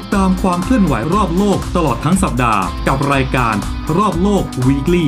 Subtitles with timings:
[0.00, 3.54] ดตามความเคลื่อนไหวรอบโลกตลอดทั้งสัปดาห์ กับรายการ
[3.96, 5.06] รอบโลก Weekly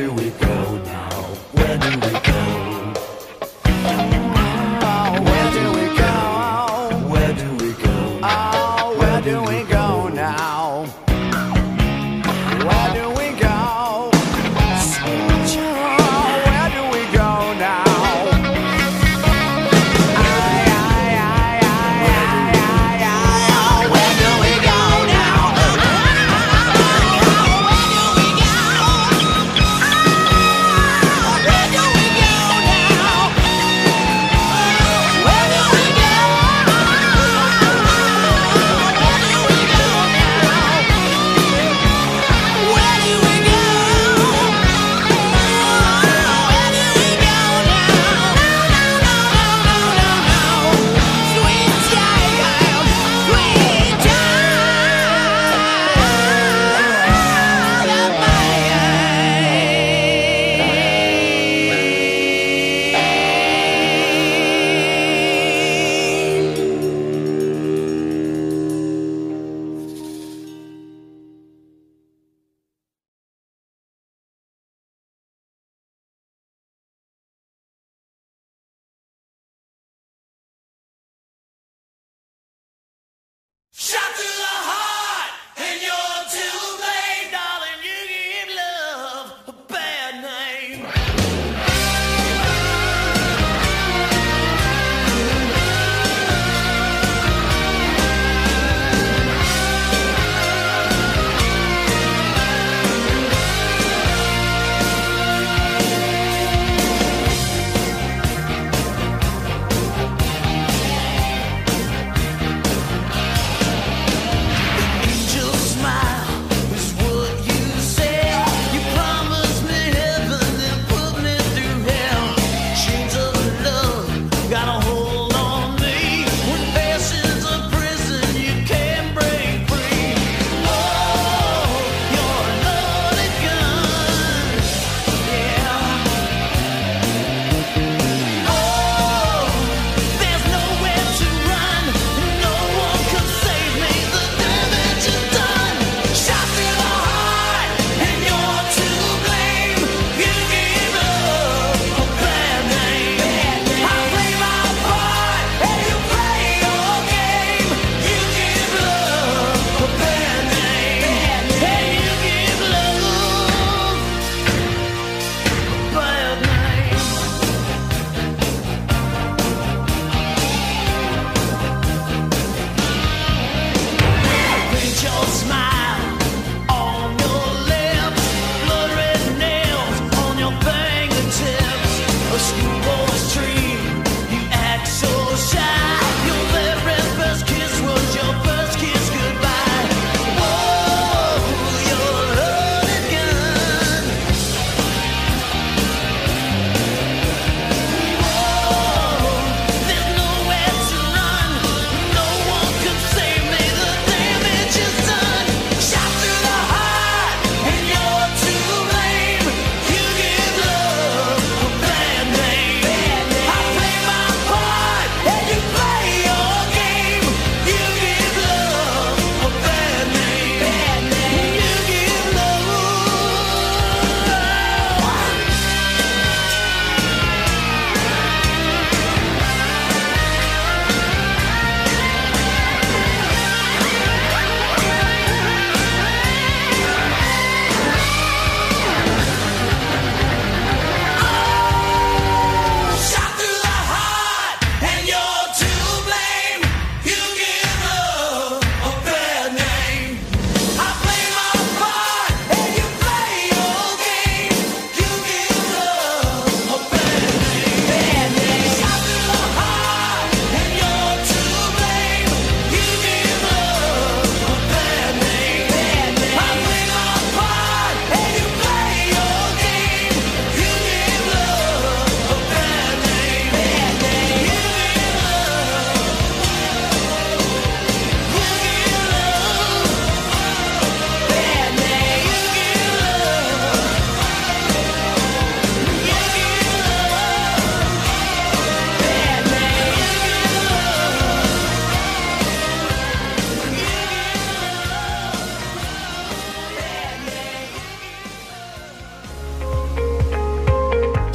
[0.00, 0.49] do we go?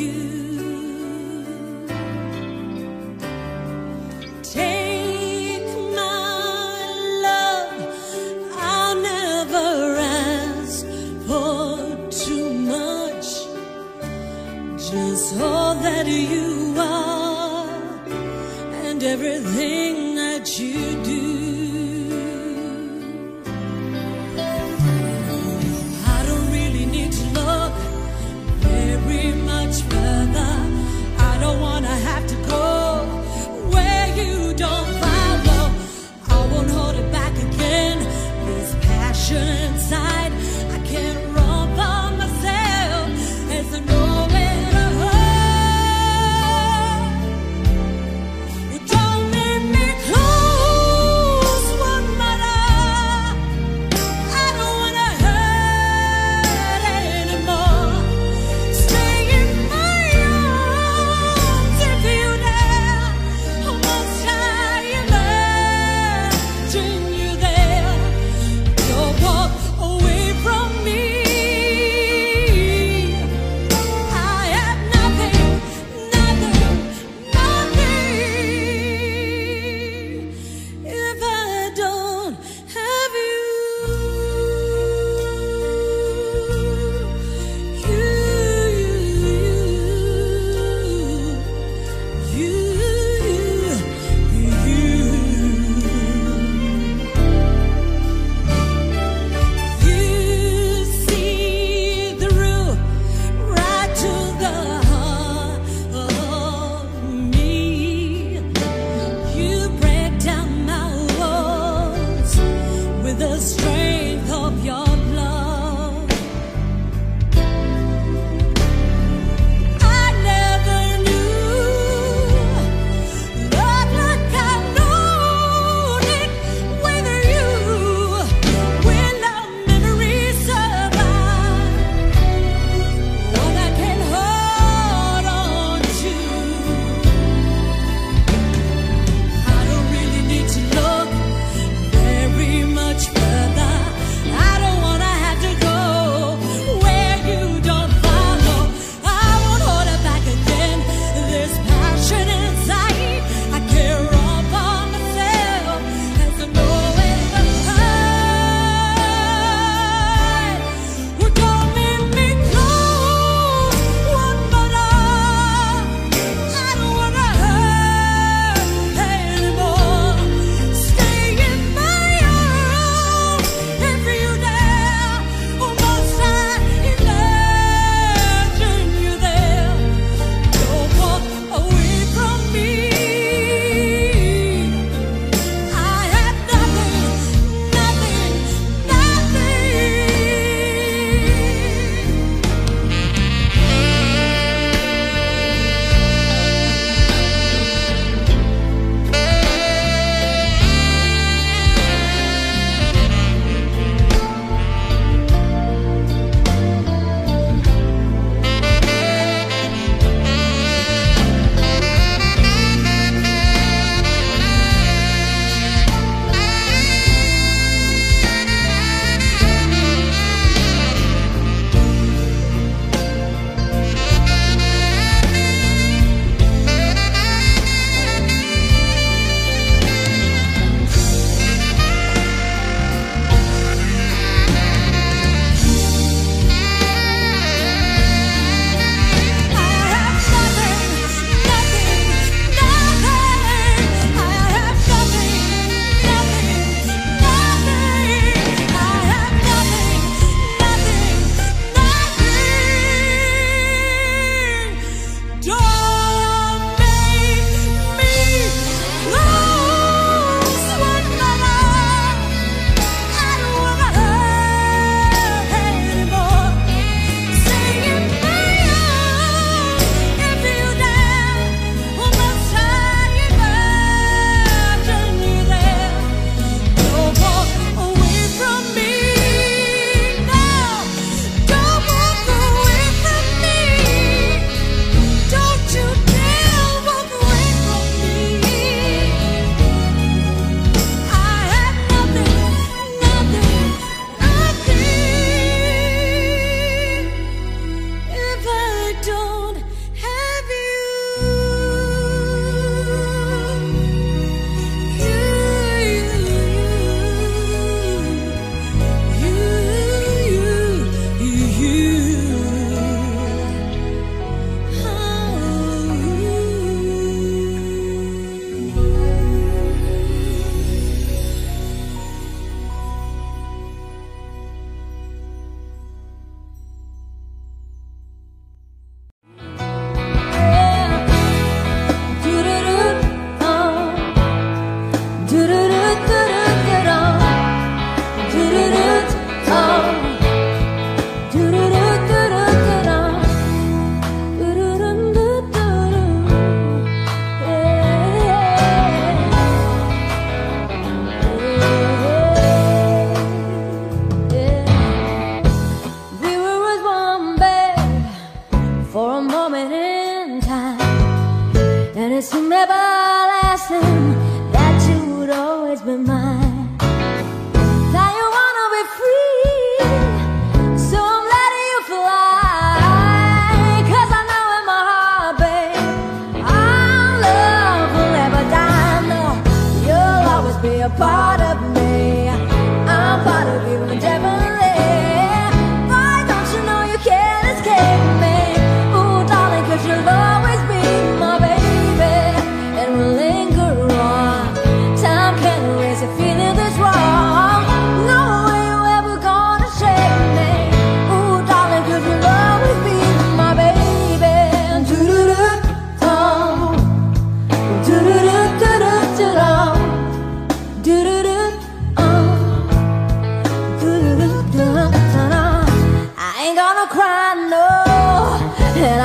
[0.00, 0.29] you.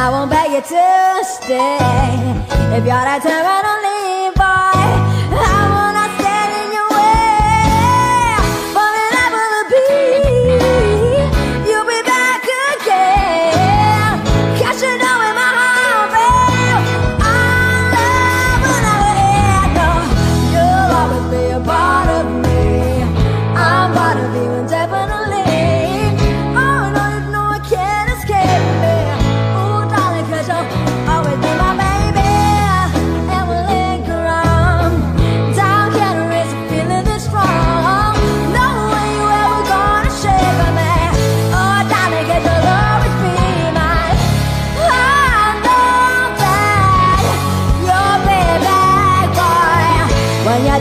[0.06, 1.78] I won't beg you to stay
[2.78, 3.95] if you're determined on leave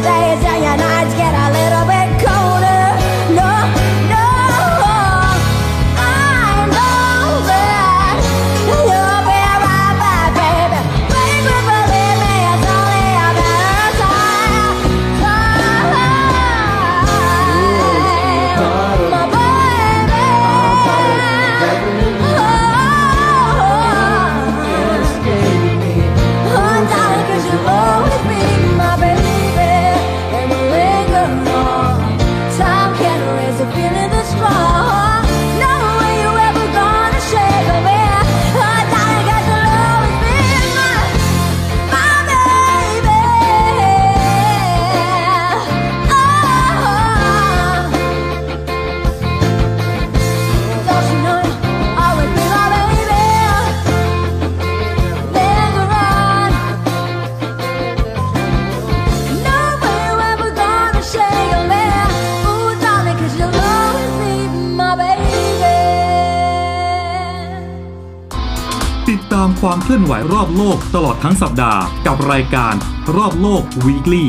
[0.03, 0.54] days.
[70.05, 72.75] ไหวรอบโลกตลอดทั้งสัปดาห์กับรายการ
[73.17, 74.25] รอบโลก weekly